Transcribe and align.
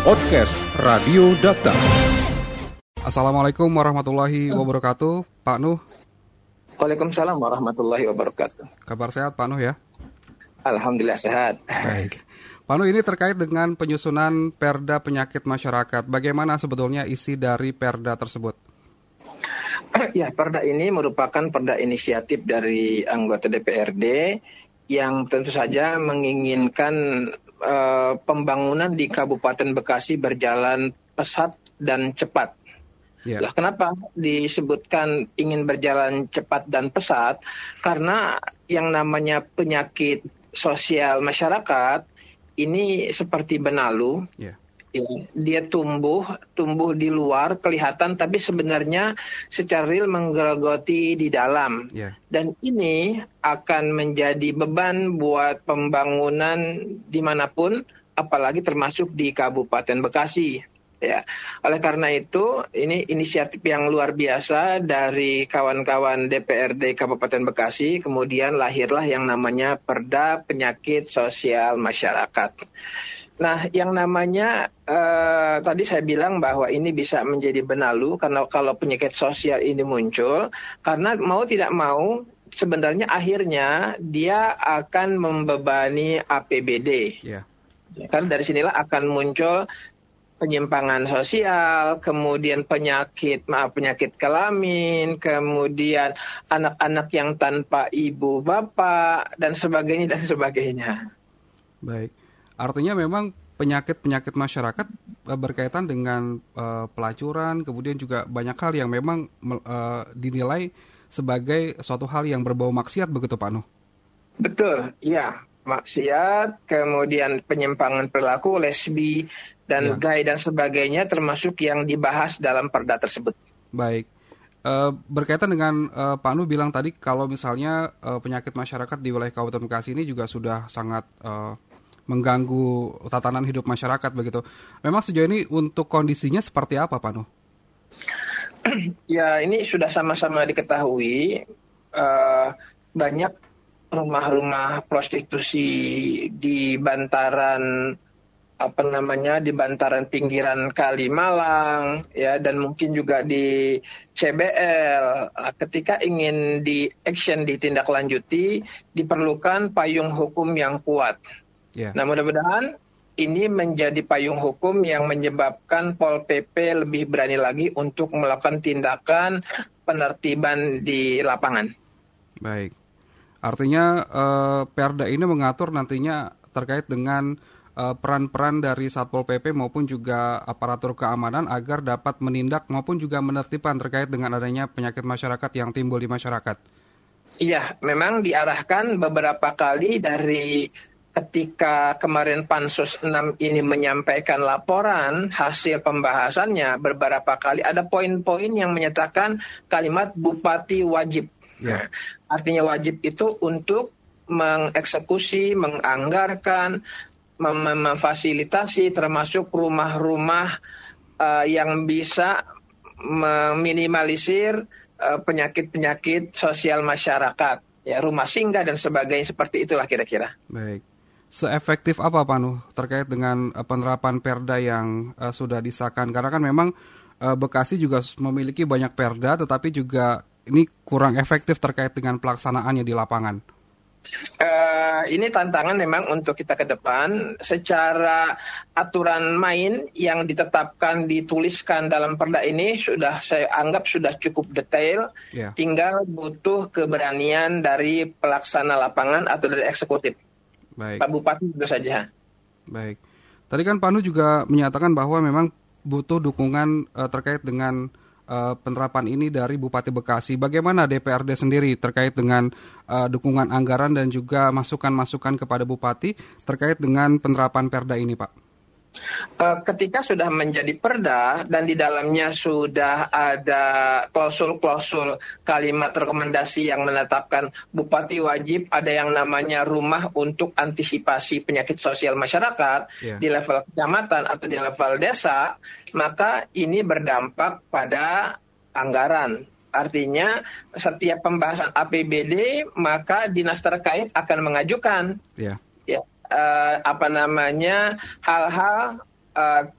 Podcast 0.00 0.64
Radio 0.80 1.36
Data. 1.44 1.76
Assalamualaikum 3.04 3.68
warahmatullahi 3.68 4.48
wabarakatuh, 4.48 5.28
Pak 5.44 5.60
Nuh. 5.60 5.76
Waalaikumsalam 6.80 7.36
warahmatullahi 7.36 8.08
wabarakatuh. 8.08 8.88
Kabar 8.88 9.12
sehat 9.12 9.36
Pak 9.36 9.44
Nuh 9.52 9.60
ya? 9.60 9.76
Alhamdulillah 10.64 11.20
sehat. 11.20 11.60
Baik. 11.68 12.16
Pak 12.64 12.74
Nuh 12.80 12.88
ini 12.88 13.04
terkait 13.04 13.36
dengan 13.36 13.76
penyusunan 13.76 14.48
Perda 14.56 15.04
penyakit 15.04 15.44
masyarakat. 15.44 16.08
Bagaimana 16.08 16.56
sebetulnya 16.56 17.04
isi 17.04 17.36
dari 17.36 17.76
Perda 17.76 18.16
tersebut? 18.16 18.56
ya, 20.16 20.32
Perda 20.32 20.64
ini 20.64 20.88
merupakan 20.88 21.44
Perda 21.52 21.76
inisiatif 21.76 22.48
dari 22.48 23.04
anggota 23.04 23.52
DPRD 23.52 24.04
yang 24.88 25.28
tentu 25.28 25.52
saja 25.52 26.00
menginginkan 26.00 27.28
uh, 27.60 28.16
pembangunan 28.24 28.92
di 28.92 29.06
Kabupaten 29.06 29.76
Bekasi 29.76 30.16
berjalan 30.16 30.92
pesat 31.14 31.56
dan 31.76 32.12
cepat. 32.16 32.56
Yeah. 33.28 33.44
Lah 33.44 33.52
kenapa 33.52 33.92
disebutkan 34.16 35.28
ingin 35.36 35.68
berjalan 35.68 36.24
cepat 36.32 36.64
dan 36.72 36.88
pesat? 36.88 37.44
Karena 37.84 38.40
yang 38.64 38.88
namanya 38.88 39.44
penyakit 39.44 40.24
sosial 40.56 41.20
masyarakat 41.20 42.08
ini 42.56 43.12
seperti 43.12 43.60
benalu. 43.60 44.24
Yeah. 44.40 44.56
Ya, 44.90 45.06
dia 45.38 45.62
tumbuh, 45.70 46.26
tumbuh 46.58 46.90
di 46.98 47.14
luar 47.14 47.62
kelihatan, 47.62 48.18
tapi 48.18 48.42
sebenarnya 48.42 49.14
secara 49.46 49.86
real 49.86 50.10
menggerogoti 50.10 51.14
di 51.14 51.30
dalam. 51.30 51.86
Yeah. 51.94 52.18
Dan 52.26 52.58
ini 52.58 53.22
akan 53.38 53.94
menjadi 53.94 54.50
beban 54.50 55.14
buat 55.14 55.62
pembangunan 55.62 56.82
di 57.06 57.22
mana 57.22 57.46
pun, 57.46 57.86
apalagi 58.18 58.66
termasuk 58.66 59.14
di 59.14 59.30
Kabupaten 59.30 60.02
Bekasi. 60.02 60.66
Ya, 61.00 61.24
oleh 61.64 61.80
karena 61.80 62.12
itu 62.12 62.60
ini 62.76 63.08
inisiatif 63.08 63.64
yang 63.64 63.88
luar 63.88 64.12
biasa 64.12 64.84
dari 64.84 65.48
kawan-kawan 65.48 66.28
DPRD 66.28 66.92
Kabupaten 66.92 67.46
Bekasi, 67.48 68.04
kemudian 68.04 68.60
lahirlah 68.60 69.06
yang 69.08 69.24
namanya 69.24 69.80
Perda 69.80 70.44
Penyakit 70.44 71.08
Sosial 71.08 71.80
Masyarakat. 71.80 72.52
Nah, 73.40 73.64
yang 73.72 73.96
namanya 73.96 74.68
uh, 74.84 75.64
tadi 75.64 75.88
saya 75.88 76.04
bilang 76.04 76.44
bahwa 76.44 76.68
ini 76.68 76.92
bisa 76.92 77.24
menjadi 77.24 77.64
benalu 77.64 78.20
karena 78.20 78.44
kalau 78.52 78.76
penyakit 78.76 79.16
sosial 79.16 79.64
ini 79.64 79.80
muncul 79.80 80.52
karena 80.84 81.16
mau 81.16 81.48
tidak 81.48 81.72
mau 81.72 82.20
sebenarnya 82.52 83.08
akhirnya 83.08 83.96
dia 83.96 84.52
akan 84.60 85.16
membebani 85.16 86.20
APBD. 86.20 87.16
Yeah. 87.24 87.48
Karena 88.12 88.36
dari 88.36 88.44
sinilah 88.44 88.76
akan 88.76 89.08
muncul 89.08 89.64
penyimpangan 90.40 91.04
sosial, 91.04 92.00
kemudian 92.00 92.64
penyakit 92.64 93.44
maaf 93.48 93.76
penyakit 93.76 94.16
kelamin, 94.16 95.20
kemudian 95.20 96.16
anak-anak 96.48 97.08
yang 97.12 97.36
tanpa 97.36 97.88
ibu 97.92 98.40
bapak 98.40 99.36
dan 99.36 99.52
sebagainya 99.52 100.16
dan 100.16 100.22
sebagainya. 100.24 100.92
Baik, 101.84 102.12
artinya 102.60 102.92
memang 102.92 103.32
penyakit-penyakit 103.56 104.36
masyarakat 104.36 104.86
uh, 105.28 105.38
berkaitan 105.40 105.88
dengan 105.88 106.36
uh, 106.56 106.84
pelacuran, 106.92 107.64
kemudian 107.64 107.96
juga 107.96 108.28
banyak 108.28 108.56
hal 108.56 108.72
yang 108.76 108.88
memang 108.92 109.32
uh, 109.44 110.04
dinilai 110.12 110.68
sebagai 111.08 111.80
suatu 111.80 112.04
hal 112.04 112.28
yang 112.28 112.44
berbau 112.44 112.68
maksiat 112.68 113.08
begitu 113.08 113.40
Pak 113.40 113.50
Nuh? 113.52 113.64
Betul, 114.40 114.92
ya 115.04 115.44
maksiat, 115.68 116.64
kemudian 116.64 117.44
penyimpangan 117.44 118.08
perilaku, 118.08 118.56
lesbi, 118.56 119.28
dan 119.68 119.94
ya. 119.94 120.00
gay 120.00 120.20
dan 120.24 120.40
sebagainya 120.40 121.04
termasuk 121.04 121.60
yang 121.60 121.84
dibahas 121.84 122.40
dalam 122.40 122.72
perda 122.72 122.96
tersebut. 122.96 123.36
Baik. 123.70 124.08
Uh, 124.60 124.92
berkaitan 125.08 125.48
dengan 125.48 125.88
uh, 125.88 126.16
Pak 126.20 126.32
Nu 126.36 126.44
bilang 126.44 126.68
tadi 126.68 126.92
kalau 126.92 127.24
misalnya 127.24 127.96
uh, 128.04 128.20
penyakit 128.20 128.52
masyarakat 128.52 129.00
di 129.00 129.08
wilayah 129.08 129.32
Kabupaten 129.32 129.64
Bekasi 129.64 129.96
ini 129.96 130.04
juga 130.04 130.28
sudah 130.28 130.68
sangat 130.68 131.08
uh, 131.24 131.56
mengganggu 132.10 132.98
tatanan 133.06 133.46
hidup 133.46 133.70
masyarakat 133.70 134.10
begitu. 134.10 134.42
Memang 134.82 135.06
sejauh 135.06 135.30
ini 135.30 135.46
untuk 135.46 135.86
kondisinya 135.86 136.42
seperti 136.42 136.74
apa 136.74 136.98
Pak 136.98 137.12
Nu? 137.14 137.22
ya 139.06 139.38
ini 139.38 139.62
sudah 139.62 139.88
sama-sama 139.88 140.42
diketahui 140.42 141.46
uh, 141.94 142.48
banyak 142.90 143.32
rumah-rumah 143.90 144.86
prostitusi 144.86 146.26
di 146.30 146.78
bantaran 146.78 147.94
apa 148.60 148.84
namanya 148.84 149.40
di 149.40 149.56
bantaran 149.56 150.04
pinggiran 150.04 150.68
Kali 150.68 151.08
Malang 151.08 152.04
ya 152.12 152.36
dan 152.36 152.60
mungkin 152.60 152.92
juga 152.92 153.24
di 153.24 153.80
CBL 154.12 155.32
ketika 155.56 155.96
ingin 156.04 156.60
di 156.60 156.92
action 157.08 157.48
ditindaklanjuti 157.48 158.60
diperlukan 158.92 159.72
payung 159.72 160.12
hukum 160.12 160.52
yang 160.60 160.76
kuat. 160.84 161.16
Yeah. 161.76 161.92
Nah 161.94 162.04
mudah-mudahan 162.06 162.76
ini 163.20 163.46
menjadi 163.46 164.00
payung 164.02 164.40
hukum 164.40 164.80
yang 164.82 165.04
menyebabkan 165.06 165.94
Pol 165.94 166.24
PP 166.24 166.86
lebih 166.86 167.10
berani 167.10 167.36
lagi 167.36 167.68
untuk 167.76 168.14
melakukan 168.16 168.64
tindakan 168.64 169.44
penertiban 169.84 170.80
di 170.80 171.20
lapangan. 171.20 171.68
Baik, 172.40 172.72
artinya 173.44 174.06
uh, 174.08 174.62
Perda 174.64 175.04
ini 175.10 175.28
mengatur 175.28 175.68
nantinya 175.74 176.32
terkait 176.56 176.88
dengan 176.88 177.36
Eh, 177.80 177.96
peran-peran 177.96 178.60
dari 178.60 178.92
Satpol 178.92 179.24
PP 179.24 179.56
maupun 179.56 179.88
juga 179.88 180.42
aparatur 180.44 180.92
keamanan 180.92 181.48
agar 181.48 181.80
dapat 181.80 182.20
menindak 182.20 182.68
maupun 182.68 183.00
juga 183.00 183.24
menertibkan 183.24 183.80
terkait 183.80 184.10
dengan 184.12 184.36
adanya 184.36 184.68
penyakit 184.68 185.00
masyarakat 185.00 185.50
yang 185.56 185.72
timbul 185.72 185.96
di 185.96 186.04
masyarakat. 186.04 186.60
Iya, 187.38 187.78
memang 187.80 188.26
diarahkan 188.26 188.98
beberapa 189.00 189.54
kali 189.56 190.02
dari 190.02 190.66
ketika 191.10 191.98
kemarin 191.98 192.46
Pansus 192.46 193.02
6 193.02 193.34
ini 193.42 193.60
menyampaikan 193.66 194.38
laporan 194.38 195.34
hasil 195.34 195.82
pembahasannya 195.82 196.78
beberapa 196.78 197.34
kali 197.34 197.66
ada 197.66 197.82
poin-poin 197.82 198.50
yang 198.54 198.70
menyatakan 198.70 199.42
kalimat 199.66 200.14
bupati 200.14 200.86
wajib. 200.86 201.28
Ya. 201.60 201.92
artinya 202.24 202.72
wajib 202.72 203.04
itu 203.04 203.36
untuk 203.44 203.92
mengeksekusi, 204.32 205.52
menganggarkan, 205.52 206.80
mem 207.36 207.58
memfasilitasi 207.84 208.96
termasuk 208.96 209.52
rumah-rumah 209.52 210.56
uh, 211.20 211.44
yang 211.44 211.84
bisa 211.84 212.44
meminimalisir 213.00 214.68
eh, 215.00 215.18
penyakit-penyakit 215.24 216.32
uh, 216.32 216.36
sosial 216.36 216.84
masyarakat, 216.84 217.64
ya 217.80 217.96
rumah 218.04 218.28
singgah 218.28 218.60
dan 218.60 218.76
sebagainya 218.76 219.32
seperti 219.32 219.64
itulah 219.64 219.88
kira-kira. 219.88 220.36
Baik. 220.52 220.89
Seefektif 221.30 222.02
apa 222.02 222.26
Pak 222.26 222.38
Nuh 222.42 222.58
terkait 222.74 223.06
dengan 223.06 223.54
uh, 223.54 223.62
penerapan 223.62 224.18
Perda 224.18 224.58
yang 224.58 225.14
uh, 225.14 225.30
sudah 225.30 225.62
disahkan? 225.62 226.10
Karena 226.10 226.26
kan 226.26 226.42
memang 226.42 226.74
uh, 227.22 227.38
Bekasi 227.38 227.78
juga 227.78 228.02
memiliki 228.18 228.66
banyak 228.66 228.98
Perda 228.98 229.38
tetapi 229.38 229.70
juga 229.70 230.26
ini 230.50 230.66
kurang 230.82 231.14
efektif 231.14 231.62
terkait 231.62 231.94
dengan 231.94 232.18
pelaksanaannya 232.18 232.82
di 232.82 232.90
lapangan. 232.90 233.60
Uh, 234.40 235.04
ini 235.12 235.28
tantangan 235.28 235.76
memang 235.76 236.08
untuk 236.08 236.34
kita 236.34 236.56
ke 236.56 236.64
depan. 236.64 237.36
Secara 237.38 238.34
aturan 238.72 239.36
main 239.36 239.86
yang 239.92 240.24
ditetapkan, 240.24 241.04
dituliskan 241.04 241.92
dalam 241.92 242.16
perda 242.16 242.40
ini 242.40 242.74
sudah 242.74 243.20
saya 243.20 243.46
anggap 243.54 243.84
sudah 243.84 244.16
cukup 244.16 244.48
detail. 244.50 245.12
Yeah. 245.30 245.52
Tinggal 245.52 246.08
butuh 246.08 246.72
keberanian 246.72 247.60
dari 247.60 248.08
pelaksana 248.08 248.80
lapangan 248.80 249.28
atau 249.28 249.46
dari 249.46 249.68
eksekutif. 249.68 250.16
Baik. 250.80 250.98
Pak 251.04 251.10
Bupati 251.12 251.44
itu 251.52 251.66
saja. 251.68 252.08
Baik. 252.64 252.96
Tadi 253.52 253.62
kan 253.66 253.76
Panu 253.76 254.00
juga 254.00 254.48
menyatakan 254.48 254.96
bahwa 254.96 255.20
memang 255.20 255.52
butuh 255.84 256.16
dukungan 256.16 256.88
uh, 256.96 257.08
terkait 257.12 257.44
dengan 257.44 257.92
uh, 258.30 258.54
penerapan 258.56 259.10
ini 259.10 259.28
dari 259.28 259.60
Bupati 259.60 259.92
Bekasi. 259.92 260.40
Bagaimana 260.40 260.88
DPRD 260.88 261.36
sendiri 261.36 261.76
terkait 261.76 262.16
dengan 262.16 262.48
uh, 262.88 263.10
dukungan 263.12 263.52
anggaran 263.52 263.92
dan 263.92 264.08
juga 264.08 264.48
masukan-masukan 264.54 265.36
kepada 265.36 265.68
Bupati 265.68 266.16
terkait 266.48 266.80
dengan 266.80 267.20
penerapan 267.20 267.68
Perda 267.68 268.00
ini, 268.00 268.16
Pak? 268.16 268.49
Eh, 269.40 269.58
ketika 269.64 270.04
sudah 270.04 270.28
menjadi 270.28 270.76
perda 270.76 271.48
dan 271.48 271.64
di 271.64 271.72
dalamnya 271.72 272.28
sudah 272.28 273.08
ada 273.08 273.64
klausul-klausul 274.12 275.16
kalimat 275.48 275.96
rekomendasi 275.96 276.68
yang 276.68 276.84
menetapkan 276.84 277.48
bupati 277.72 278.20
wajib 278.20 278.68
ada 278.68 278.92
yang 278.92 279.16
namanya 279.16 279.64
rumah 279.64 280.12
untuk 280.12 280.52
antisipasi 280.52 281.40
penyakit 281.40 281.80
sosial 281.80 282.20
masyarakat 282.20 282.92
yeah. 283.00 283.16
di 283.16 283.32
level 283.32 283.64
kecamatan 283.64 284.28
atau 284.28 284.46
di 284.46 284.58
level 284.60 284.92
desa, 285.00 285.56
maka 285.96 286.44
ini 286.52 286.84
berdampak 286.84 287.64
pada 287.72 288.36
anggaran. 288.76 289.48
Artinya 289.70 290.42
setiap 290.74 291.22
pembahasan 291.22 291.70
APBD 291.70 292.66
maka 292.74 293.30
dinas 293.30 293.62
terkait 293.62 294.10
akan 294.12 294.38
mengajukan 294.42 295.16
yeah. 295.38 295.56
ya, 295.86 296.02
uh, 296.30 296.74
apa 296.82 297.06
namanya 297.10 297.98
hal-hal 298.24 299.02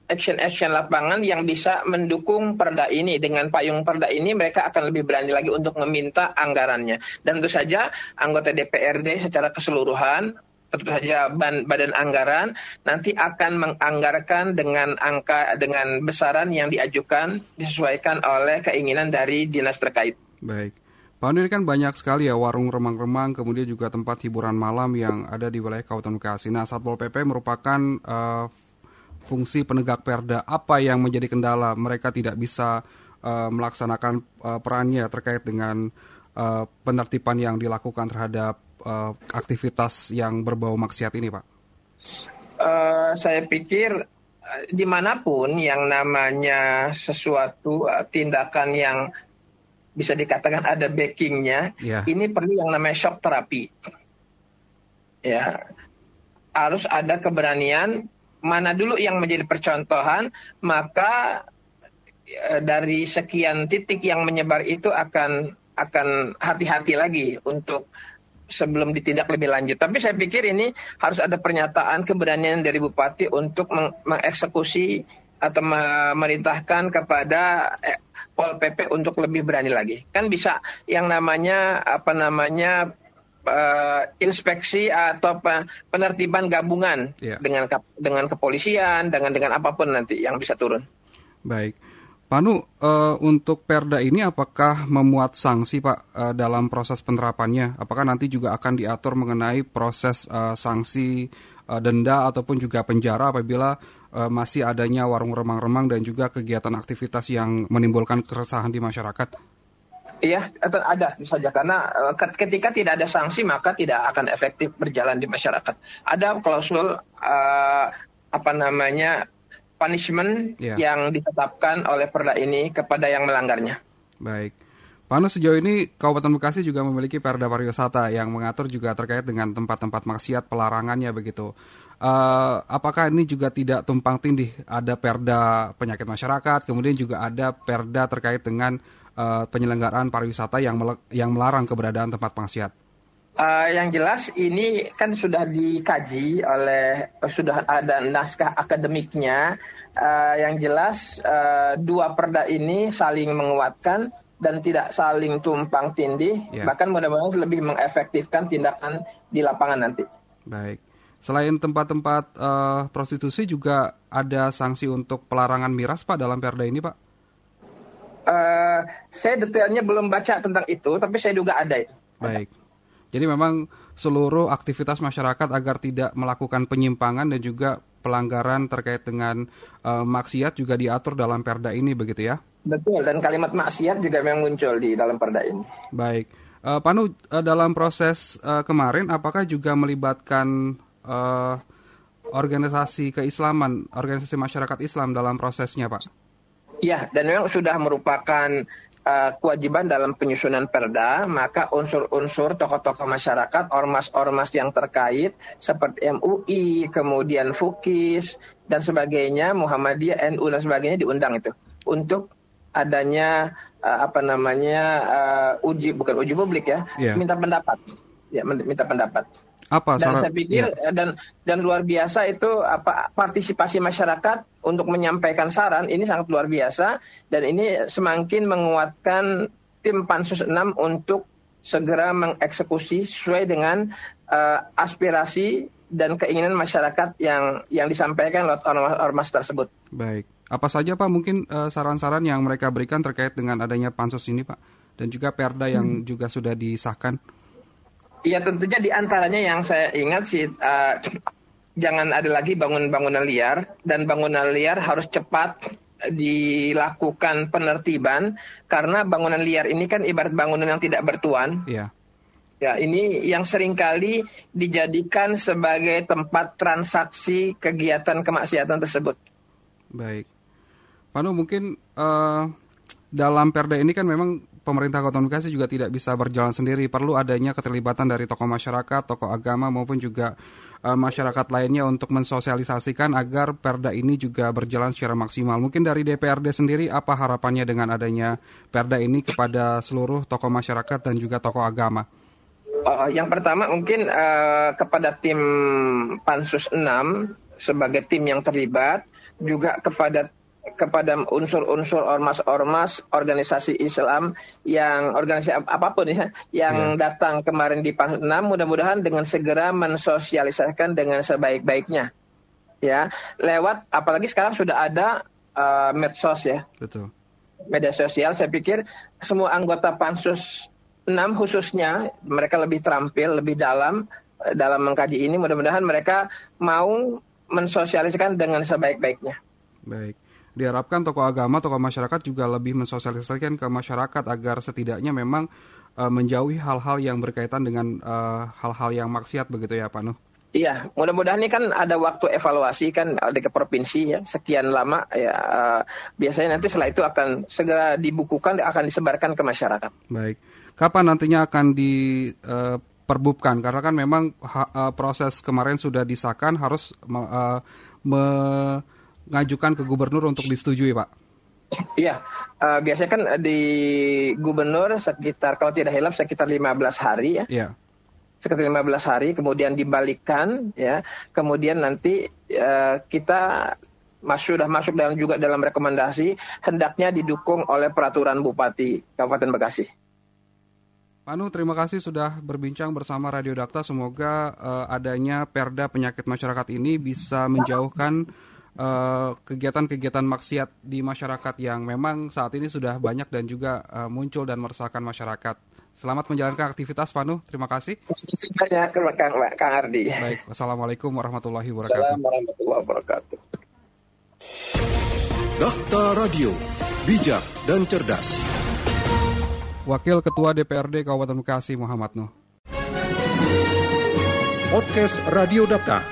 action-action 0.08 0.72
lapangan 0.72 1.20
yang 1.22 1.44
bisa 1.44 1.84
mendukung 1.84 2.56
perda 2.56 2.88
ini. 2.88 3.20
Dengan 3.20 3.52
payung 3.52 3.84
perda 3.84 4.08
ini 4.08 4.32
mereka 4.32 4.66
akan 4.66 4.90
lebih 4.90 5.06
berani 5.06 5.30
lagi 5.30 5.52
untuk 5.52 5.76
meminta 5.78 6.32
anggarannya. 6.34 6.98
Dan 7.22 7.38
tentu 7.38 7.52
saja 7.52 7.92
anggota 8.18 8.50
DPRD 8.50 9.22
secara 9.22 9.52
keseluruhan 9.52 10.34
tentu 10.72 10.88
saja 10.88 11.28
badan 11.68 11.92
anggaran 11.92 12.56
nanti 12.88 13.12
akan 13.12 13.60
menganggarkan 13.60 14.56
dengan 14.56 14.96
angka 15.04 15.52
dengan 15.60 16.00
besaran 16.00 16.48
yang 16.48 16.72
diajukan 16.72 17.44
disesuaikan 17.60 18.24
oleh 18.24 18.64
keinginan 18.64 19.12
dari 19.12 19.44
dinas 19.52 19.76
terkait. 19.76 20.16
Baik. 20.40 20.81
Pak 21.22 21.38
ini 21.38 21.46
kan 21.46 21.62
banyak 21.62 21.94
sekali 21.94 22.26
ya 22.26 22.34
warung 22.34 22.66
remang-remang, 22.66 23.30
kemudian 23.30 23.62
juga 23.62 23.86
tempat 23.86 24.26
hiburan 24.26 24.58
malam 24.58 24.90
yang 24.98 25.22
ada 25.30 25.46
di 25.46 25.62
wilayah 25.62 25.86
Kabupaten 25.86 26.18
Bekasi. 26.18 26.50
Nah, 26.50 26.66
Satpol 26.66 26.98
PP 26.98 27.22
merupakan 27.22 27.78
uh, 28.02 28.50
fungsi 29.22 29.62
penegak 29.62 30.02
perda. 30.02 30.42
Apa 30.42 30.82
yang 30.82 30.98
menjadi 30.98 31.30
kendala 31.30 31.78
mereka 31.78 32.10
tidak 32.10 32.34
bisa 32.34 32.82
uh, 33.22 33.48
melaksanakan 33.54 34.18
uh, 34.42 34.58
perannya 34.58 35.06
terkait 35.06 35.46
dengan 35.46 35.94
uh, 36.34 36.66
penertiban 36.82 37.38
yang 37.38 37.54
dilakukan 37.54 38.10
terhadap 38.10 38.58
uh, 38.82 39.14
aktivitas 39.30 40.10
yang 40.10 40.42
berbau 40.42 40.74
maksiat 40.74 41.14
ini, 41.14 41.30
Pak? 41.30 41.44
Uh, 42.58 43.14
saya 43.14 43.46
pikir 43.46 43.94
di 44.74 44.82
mana 44.82 45.22
pun 45.22 45.54
yang 45.54 45.86
namanya 45.86 46.90
sesuatu 46.90 47.86
uh, 47.86 48.02
tindakan 48.10 48.74
yang 48.74 48.98
bisa 49.92 50.16
dikatakan 50.16 50.64
ada 50.64 50.88
backingnya, 50.88 51.76
yeah. 51.80 52.02
ini 52.08 52.32
perlu 52.32 52.56
yang 52.56 52.72
namanya 52.72 52.96
shock 52.96 53.20
terapi. 53.20 53.68
Ya, 55.22 55.70
harus 56.56 56.88
ada 56.88 57.20
keberanian 57.22 58.08
mana 58.42 58.74
dulu 58.74 58.98
yang 58.98 59.22
menjadi 59.22 59.46
percontohan, 59.46 60.34
maka 60.58 61.46
dari 62.62 63.04
sekian 63.04 63.66
titik 63.66 64.02
yang 64.02 64.26
menyebar 64.26 64.62
itu 64.66 64.90
akan 64.90 65.54
akan 65.76 66.36
hati-hati 66.36 66.94
lagi 66.94 67.28
untuk 67.42 67.88
sebelum 68.46 68.92
ditindak 68.92 69.32
lebih 69.32 69.48
lanjut. 69.48 69.80
Tapi 69.80 69.96
saya 69.96 70.12
pikir 70.12 70.44
ini 70.52 70.68
harus 71.00 71.18
ada 71.18 71.40
pernyataan 71.40 72.04
keberanian 72.04 72.60
dari 72.60 72.76
bupati 72.76 73.32
untuk 73.32 73.72
meng 73.72 73.96
mengeksekusi 74.04 75.02
atau 75.42 75.62
memerintahkan 75.64 76.92
kepada 76.94 77.74
eh, 77.82 77.98
Pol 78.32 78.58
PP 78.58 78.90
untuk 78.94 79.18
lebih 79.18 79.42
berani 79.42 79.70
lagi. 79.72 80.02
Kan 80.10 80.30
bisa 80.30 80.62
yang 80.86 81.10
namanya 81.10 81.82
apa 81.82 82.12
namanya 82.14 82.94
uh, 83.46 84.02
inspeksi 84.22 84.88
atau 84.90 85.42
penertiban 85.90 86.46
gabungan 86.46 87.14
yeah. 87.18 87.38
dengan 87.42 87.66
dengan 87.98 88.30
kepolisian, 88.30 89.10
dengan 89.10 89.30
dengan 89.34 89.58
apa 89.58 89.74
pun 89.74 89.90
nanti 89.90 90.22
yang 90.22 90.38
bisa 90.38 90.54
turun. 90.54 90.82
Baik. 91.42 91.74
Panu, 92.32 92.64
uh, 92.80 93.20
untuk 93.20 93.68
Perda 93.68 94.00
ini 94.00 94.24
apakah 94.24 94.88
memuat 94.88 95.36
sanksi 95.36 95.84
Pak 95.84 95.98
uh, 96.16 96.32
dalam 96.32 96.72
proses 96.72 97.04
penerapannya? 97.04 97.76
Apakah 97.76 98.08
nanti 98.08 98.24
juga 98.32 98.56
akan 98.56 98.80
diatur 98.80 99.20
mengenai 99.20 99.60
proses 99.68 100.24
uh, 100.32 100.56
sanksi 100.56 101.28
uh, 101.68 101.76
denda 101.76 102.32
ataupun 102.32 102.56
juga 102.56 102.88
penjara 102.88 103.36
apabila 103.36 103.76
uh, 104.12 104.30
masih 104.30 104.68
adanya 104.68 105.08
warung 105.08 105.32
remang-remang 105.32 105.88
dan 105.88 106.04
juga 106.04 106.28
kegiatan 106.28 106.72
aktivitas 106.76 107.32
yang 107.32 107.66
menimbulkan 107.68 108.22
keresahan 108.22 108.70
di 108.70 108.78
masyarakat? 108.78 109.28
Iya, 110.22 110.54
ada 110.62 111.18
saja 111.18 111.50
karena 111.50 111.90
ketika 112.38 112.70
tidak 112.70 112.94
ada 112.94 113.10
sanksi 113.10 113.42
maka 113.42 113.74
tidak 113.74 114.06
akan 114.14 114.30
efektif 114.30 114.70
berjalan 114.78 115.18
di 115.18 115.26
masyarakat. 115.26 115.74
Ada 116.06 116.38
klausul 116.38 116.94
uh, 116.94 117.86
apa 118.30 118.52
namanya 118.54 119.26
punishment 119.82 120.62
yeah. 120.62 120.78
yang 120.78 121.10
ditetapkan 121.10 121.82
oleh 121.90 122.06
perda 122.06 122.38
ini 122.38 122.70
kepada 122.70 123.10
yang 123.10 123.26
melanggarnya. 123.26 123.82
Baik. 124.22 124.54
Panu 125.12 125.28
sejauh 125.28 125.60
ini 125.60 125.92
Kabupaten 125.92 126.40
Bekasi 126.40 126.64
juga 126.64 126.80
memiliki 126.80 127.20
perda 127.20 127.44
pariwisata 127.44 128.08
yang 128.08 128.32
mengatur 128.32 128.64
juga 128.64 128.96
terkait 128.96 129.20
dengan 129.20 129.52
tempat-tempat 129.52 130.08
maksiat 130.08 130.48
pelarangannya 130.48 131.12
begitu. 131.12 131.52
Uh, 132.00 132.64
apakah 132.64 133.12
ini 133.12 133.28
juga 133.28 133.52
tidak 133.52 133.84
tumpang 133.84 134.16
tindih? 134.16 134.56
Ada 134.64 134.96
perda 134.96 135.76
penyakit 135.76 136.08
masyarakat, 136.08 136.64
kemudian 136.64 136.96
juga 136.96 137.20
ada 137.28 137.52
perda 137.52 138.08
terkait 138.08 138.40
dengan 138.40 138.80
uh, 139.12 139.44
penyelenggaraan 139.52 140.08
pariwisata 140.08 140.64
yang 140.64 140.80
yang 141.12 141.36
melarang 141.36 141.68
keberadaan 141.68 142.08
tempat 142.08 142.32
maksiat. 142.32 142.72
Uh, 143.36 143.68
yang 143.68 143.92
jelas 143.92 144.32
ini 144.32 144.88
kan 144.96 145.12
sudah 145.12 145.44
dikaji 145.44 146.40
oleh 146.40 147.12
sudah 147.28 147.68
ada 147.68 148.00
naskah 148.00 148.56
akademiknya. 148.56 149.60
Uh, 149.92 150.36
yang 150.40 150.56
jelas 150.56 151.20
uh, 151.20 151.76
dua 151.76 152.16
perda 152.16 152.48
ini 152.48 152.88
saling 152.88 153.28
menguatkan 153.36 154.08
dan 154.40 154.64
tidak 154.64 154.88
saling 154.88 155.38
tumpang 155.44 155.92
tindih, 155.92 156.40
yeah. 156.48 156.64
bahkan 156.64 156.88
mudah-mudahan 156.88 157.36
lebih 157.36 157.60
mengefektifkan 157.60 158.48
tindakan 158.48 159.04
di 159.28 159.44
lapangan 159.44 159.84
nanti. 159.84 160.02
Baik. 160.48 160.80
Selain 161.22 161.54
tempat-tempat 161.54 162.34
uh, 162.34 162.90
prostitusi 162.90 163.46
juga 163.46 163.94
ada 164.10 164.50
sanksi 164.50 164.90
untuk 164.90 165.28
pelarangan 165.30 165.70
miras 165.70 166.02
Pak 166.02 166.18
dalam 166.18 166.42
perda 166.42 166.66
ini 166.66 166.82
Pak? 166.82 166.94
Uh, 168.26 168.80
saya 169.12 169.38
detailnya 169.38 169.84
belum 169.86 170.10
baca 170.10 170.42
tentang 170.42 170.66
itu, 170.66 170.98
tapi 170.98 171.20
saya 171.20 171.38
juga 171.38 171.60
ada 171.60 171.78
itu. 171.78 171.94
Baik. 172.18 172.50
Jadi 173.12 173.24
memang 173.28 173.68
seluruh 173.92 174.48
aktivitas 174.48 174.98
masyarakat 174.98 175.52
agar 175.52 175.76
tidak 175.78 176.10
melakukan 176.16 176.64
penyimpangan 176.64 177.28
dan 177.28 177.38
juga 177.44 177.78
pelanggaran 178.02 178.66
terkait 178.66 179.06
dengan 179.06 179.46
uh, 179.86 180.02
maksiat 180.02 180.58
juga 180.58 180.74
diatur 180.74 181.14
dalam 181.14 181.46
perda 181.46 181.70
ini 181.70 181.94
begitu 181.94 182.34
ya? 182.34 182.36
Betul 182.66 183.06
dan 183.06 183.22
kalimat 183.22 183.54
maksiat 183.54 184.02
juga 184.02 184.20
memang 184.20 184.50
muncul 184.50 184.76
di 184.82 184.98
dalam 184.98 185.16
perda 185.16 185.40
ini. 185.46 185.62
Baik. 185.94 186.26
Uh, 186.62 186.78
Panu 186.78 187.10
uh, 187.10 187.42
dalam 187.42 187.74
proses 187.74 188.38
uh, 188.42 188.62
kemarin 188.62 189.10
apakah 189.10 189.42
juga 189.42 189.74
melibatkan 189.74 190.78
uh, 191.02 191.58
organisasi 192.30 193.10
keislaman, 193.10 193.90
organisasi 193.90 194.38
masyarakat 194.38 194.78
Islam 194.78 195.10
dalam 195.10 195.34
prosesnya, 195.34 195.90
Pak? 195.90 196.06
Ya, 196.82 197.10
dan 197.10 197.30
memang 197.30 197.46
sudah 197.50 197.78
merupakan 197.78 198.66
uh, 199.06 199.30
kewajiban 199.38 199.90
dalam 199.90 200.14
penyusunan 200.14 200.66
perda, 200.70 201.26
maka 201.26 201.68
unsur-unsur 201.74 202.54
tokoh-tokoh 202.58 203.06
masyarakat, 203.06 203.70
ormas-ormas 203.74 204.50
yang 204.54 204.70
terkait 204.70 205.34
seperti 205.58 206.10
MUI, 206.10 206.90
kemudian 206.90 207.54
FUKIS 207.54 208.38
dan 208.70 208.80
sebagainya, 208.80 209.52
Muhammadiyah, 209.54 210.22
NU 210.34 210.46
dan 210.50 210.60
sebagainya 210.62 211.02
diundang 211.02 211.38
itu 211.38 211.50
untuk 211.86 212.30
adanya 212.72 213.52
uh, 213.84 214.08
apa 214.08 214.24
namanya 214.24 214.82
uh, 215.04 215.52
uji 215.68 215.92
bukan 215.92 216.16
uji 216.22 216.32
publik 216.32 216.70
ya, 216.70 216.88
yeah. 216.96 217.18
minta 217.18 217.36
pendapat, 217.36 217.76
ya 218.32 218.46
minta 218.46 218.86
pendapat. 218.86 219.28
Apa 219.72 219.96
dan 219.96 220.20
saya 220.20 220.28
pikir 220.28 220.68
ya. 220.68 220.92
dan 220.92 221.16
dan 221.48 221.64
luar 221.64 221.80
biasa 221.80 222.28
itu 222.28 222.60
apa 222.60 223.08
partisipasi 223.16 223.80
masyarakat 223.80 224.44
untuk 224.68 224.84
menyampaikan 224.92 225.48
saran 225.48 225.88
ini 225.88 226.04
sangat 226.04 226.28
luar 226.28 226.44
biasa 226.44 227.00
dan 227.32 227.42
ini 227.48 227.88
semakin 227.88 228.44
menguatkan 228.44 229.48
tim 229.80 230.04
Pansus 230.04 230.44
6 230.44 230.52
untuk 230.76 231.24
segera 231.64 232.12
mengeksekusi 232.12 233.08
sesuai 233.08 233.48
dengan 233.48 233.88
uh, 234.28 234.58
aspirasi 234.76 235.70
dan 235.92 236.16
keinginan 236.20 236.52
masyarakat 236.52 237.16
yang 237.16 237.64
yang 237.68 237.88
disampaikan 237.88 238.48
lewat 238.48 238.64
ormas 239.00 239.28
tersebut. 239.28 239.72
Baik. 239.92 240.24
Apa 240.52 240.68
saja 240.68 240.92
Pak 241.00 241.08
mungkin 241.08 241.48
eh, 241.48 241.68
saran-saran 241.72 242.24
uh, 242.24 242.28
yang 242.28 242.44
mereka 242.44 242.68
berikan 242.68 243.00
terkait 243.00 243.32
dengan 243.32 243.56
adanya 243.64 243.88
pansus 243.88 244.28
ini 244.28 244.44
Pak 244.44 244.60
dan 245.00 245.08
juga 245.08 245.32
Perda 245.32 245.68
yang 245.68 246.00
hmm. 246.00 246.04
juga 246.04 246.28
sudah 246.28 246.52
disahkan? 246.52 247.16
Ya 248.22 248.38
tentunya 248.38 248.78
di 248.78 248.90
antaranya 248.94 249.40
yang 249.42 249.60
saya 249.66 249.90
ingat 249.90 250.30
sih 250.30 250.46
uh, 250.46 250.94
jangan 251.74 252.12
ada 252.14 252.30
lagi 252.30 252.54
bangun-bangunan 252.54 253.26
liar 253.26 253.66
dan 253.82 254.06
bangunan 254.06 254.52
liar 254.54 254.78
harus 254.78 255.08
cepat 255.10 255.58
dilakukan 256.10 257.50
penertiban 257.54 258.34
karena 258.66 259.06
bangunan 259.06 259.38
liar 259.38 259.70
ini 259.70 259.86
kan 259.86 260.02
ibarat 260.02 260.34
bangunan 260.34 260.66
yang 260.66 260.82
tidak 260.82 261.06
bertuan. 261.06 261.62
Iya. 261.66 261.94
Ya, 262.62 262.78
ini 262.78 263.26
yang 263.26 263.42
sering 263.42 263.74
kali 263.74 264.22
dijadikan 264.54 265.34
sebagai 265.34 266.06
tempat 266.06 266.54
transaksi 266.54 267.58
kegiatan 267.58 268.22
kemaksiatan 268.22 268.78
tersebut. 268.78 269.18
Baik. 269.90 270.30
Panu 271.10 271.34
mungkin 271.34 271.74
uh, 271.98 272.46
dalam 273.10 273.50
perda 273.50 273.82
ini 273.82 273.90
kan 273.90 274.06
memang 274.06 274.46
pemerintah 274.62 275.02
Kota 275.02 275.18
Bekasi 275.18 275.50
juga 275.50 275.66
tidak 275.66 275.90
bisa 275.90 276.14
berjalan 276.14 276.54
sendiri. 276.54 276.86
Perlu 276.86 277.18
adanya 277.18 277.52
keterlibatan 277.52 278.08
dari 278.08 278.24
tokoh 278.24 278.46
masyarakat, 278.46 279.02
tokoh 279.04 279.28
agama 279.28 279.68
maupun 279.68 279.98
juga 279.98 280.38
uh, 280.86 280.98
masyarakat 280.98 281.46
lainnya 281.50 281.86
untuk 281.86 282.10
mensosialisasikan 282.14 283.14
agar 283.18 283.54
perda 283.58 283.90
ini 283.90 284.18
juga 284.18 284.50
berjalan 284.50 284.94
secara 284.94 285.18
maksimal. 285.18 285.58
Mungkin 285.58 285.82
dari 285.82 286.06
DPRD 286.06 286.48
sendiri 286.54 286.84
apa 286.88 287.14
harapannya 287.14 287.66
dengan 287.66 287.90
adanya 287.94 288.38
perda 288.70 288.98
ini 288.98 289.22
kepada 289.22 289.82
seluruh 289.82 290.26
tokoh 290.26 290.50
masyarakat 290.50 290.98
dan 291.02 291.14
juga 291.18 291.42
tokoh 291.42 291.62
agama? 291.62 292.06
Uh, 292.82 293.06
yang 293.12 293.30
pertama 293.30 293.70
mungkin 293.70 294.10
uh, 294.10 294.74
kepada 294.74 295.14
tim 295.22 295.38
Pansus 296.26 296.66
6 296.72 296.80
sebagai 297.60 298.02
tim 298.10 298.26
yang 298.26 298.42
terlibat 298.42 299.06
juga 299.38 299.78
kepada 299.78 300.30
kepada 300.62 301.26
unsur-unsur 301.26 302.06
ormas-ormas 302.06 303.02
organisasi 303.10 303.82
Islam 303.82 304.38
yang 304.62 305.18
organisasi 305.18 305.58
apa 305.66 305.90
pun 305.90 306.06
ya 306.06 306.30
yang 306.54 306.94
yeah. 306.94 307.10
datang 307.10 307.42
kemarin 307.42 307.82
di 307.82 307.90
PAN 307.90 308.22
6 308.22 308.30
mudah-mudahan 308.46 309.02
dengan 309.02 309.26
segera 309.26 309.74
mensosialisasikan 309.74 310.94
dengan 310.94 311.18
sebaik-baiknya. 311.18 312.14
Ya 312.78 313.10
lewat 313.42 313.90
apalagi 313.90 314.30
sekarang 314.30 314.54
sudah 314.54 314.86
ada 314.86 315.26
uh, 315.58 315.90
medsos 315.98 316.46
ya. 316.46 316.62
Betul. 316.78 317.10
Media 317.66 317.90
sosial 317.90 318.30
saya 318.34 318.46
pikir 318.46 318.86
semua 319.18 319.50
anggota 319.50 319.98
pansus 319.98 320.70
6 321.10 321.38
khususnya 321.42 322.14
mereka 322.22 322.62
lebih 322.62 322.78
terampil 322.78 323.42
lebih 323.42 323.58
dalam 323.58 324.06
eh, 324.46 324.54
dalam 324.54 324.86
mengkaji 324.86 325.26
ini 325.26 325.34
mudah-mudahan 325.42 325.82
mereka 325.82 326.30
mau 326.62 327.18
mensosialisasikan 327.50 328.38
dengan 328.38 328.62
sebaik-baiknya. 328.62 329.42
Baik 329.82 330.14
diharapkan 330.52 331.00
tokoh 331.00 331.24
agama, 331.24 331.64
tokoh 331.64 331.80
masyarakat 331.80 332.20
juga 332.24 332.44
lebih 332.44 332.76
mensosialisasikan 332.76 333.56
ke 333.56 333.66
masyarakat 333.68 334.24
agar 334.28 334.60
setidaknya 334.60 335.12
memang 335.12 335.48
uh, 335.96 336.10
menjauhi 336.12 336.60
hal-hal 336.60 337.00
yang 337.00 337.18
berkaitan 337.20 337.64
dengan 337.64 338.00
eh, 338.00 338.42
hal-hal 338.60 338.90
uh, 338.92 338.96
yang 338.96 339.08
maksiat 339.08 339.48
begitu 339.48 339.80
ya 339.80 339.88
Pak 339.88 340.02
Nuh. 340.04 340.16
Iya, 340.52 340.92
mudah-mudahan 340.92 341.40
ini 341.40 341.48
kan 341.48 341.72
ada 341.72 341.96
waktu 341.96 342.28
evaluasi 342.28 342.92
kan 342.92 343.16
di 343.16 343.40
ke 343.40 343.48
provinsi 343.48 344.12
ya 344.12 344.20
sekian 344.20 344.68
lama 344.68 345.08
ya 345.08 345.32
uh, 345.32 345.80
biasanya 346.20 346.60
nanti 346.60 346.68
setelah 346.68 346.92
itu 346.92 347.00
akan 347.00 347.48
segera 347.48 347.96
dibukukan 347.96 348.60
akan 348.60 348.84
disebarkan 348.84 349.32
ke 349.32 349.40
masyarakat. 349.40 350.12
Baik, 350.12 350.36
kapan 350.76 351.08
nantinya 351.08 351.48
akan 351.48 351.72
diperbubkan? 351.72 353.56
Uh, 353.56 353.62
Karena 353.64 353.80
kan 353.80 353.94
memang 353.96 354.36
ha, 354.44 354.62
uh, 354.68 354.92
proses 354.92 355.40
kemarin 355.40 355.80
sudah 355.80 356.04
disahkan 356.04 356.60
harus 356.60 356.92
uh, 357.08 357.56
me 358.04 358.24
ngajukan 359.30 359.78
ke 359.78 359.82
gubernur 359.86 360.26
untuk 360.26 360.46
disetujui, 360.46 360.90
Pak? 360.96 361.08
Iya, 361.96 362.20
uh, 362.60 362.80
biasanya 362.84 363.10
kan 363.10 363.22
di 363.40 363.60
gubernur 364.36 364.92
sekitar 365.00 365.56
kalau 365.56 365.72
tidak 365.72 365.96
hilap 365.96 366.12
sekitar 366.12 366.44
15 366.48 366.60
hari 367.00 367.30
ya. 367.40 367.44
Iya. 367.48 367.68
Sekitar 368.42 368.68
15 368.68 369.10
hari 369.10 369.28
kemudian 369.32 369.72
dibalikan 369.72 370.74
ya. 370.76 371.00
Kemudian 371.32 371.80
nanti 371.80 372.28
uh, 372.52 373.00
kita 373.08 373.74
masuk 374.22 374.54
sudah 374.54 374.68
masuk 374.70 374.94
dalam 374.94 375.18
juga 375.18 375.34
dalam 375.34 375.58
rekomendasi 375.58 376.38
hendaknya 376.62 377.10
didukung 377.10 377.66
oleh 377.66 377.90
peraturan 377.90 378.38
Bupati 378.38 379.02
Kabupaten 379.18 379.50
Bekasi. 379.50 379.86
Panu, 381.22 381.46
terima 381.54 381.78
kasih 381.78 382.02
sudah 382.02 382.42
berbincang 382.42 382.90
bersama 382.90 383.30
Radio 383.30 383.54
Dakta. 383.54 383.86
Semoga 383.86 384.58
uh, 384.58 384.86
adanya 384.90 385.46
perda 385.46 385.86
penyakit 385.86 386.26
masyarakat 386.26 386.66
ini 386.74 386.98
bisa 386.98 387.46
menjauhkan 387.46 388.26
Eh, 388.72 389.30
kegiatan-kegiatan 389.44 390.24
uh, 390.24 390.30
maksiat 390.32 390.80
di 390.80 391.04
masyarakat 391.04 391.60
yang 391.60 391.84
memang 391.84 392.32
saat 392.32 392.56
ini 392.56 392.72
sudah 392.72 392.96
banyak 392.96 393.28
dan 393.28 393.44
juga 393.44 393.84
uh, 393.84 394.08
muncul 394.08 394.48
dan 394.48 394.56
meresahkan 394.64 395.04
masyarakat. 395.04 395.60
Selamat 395.92 396.24
menjalankan 396.32 396.72
aktivitas 396.72 397.12
Panu. 397.12 397.44
Terima 397.44 397.68
kasih. 397.68 398.00
Terima 398.00 398.16
kasih 398.64 399.12
Kang, 399.12 399.36
Kang 399.60 399.74
Ardi. 399.76 400.08
Baik, 400.08 400.48
wassalamualaikum 400.48 401.12
warahmatullahi 401.12 401.68
wabarakatuh. 401.68 402.00
Assalamualaikum 402.00 402.24
warahmatullahi 402.24 402.80
wabarakatuh. 402.80 403.38
Dakta 405.60 406.04
Radio, 406.16 406.50
bijak 407.04 407.44
dan 407.68 407.84
cerdas. 407.84 408.40
Wakil 409.84 410.24
Ketua 410.24 410.56
DPRD 410.56 411.04
Kabupaten 411.04 411.36
Bekasi 411.44 411.76
Muhammad 411.76 412.16
Nuh. 412.16 412.32
Podcast 414.72 415.20
Radio 415.28 415.68
Dakta 415.68 416.11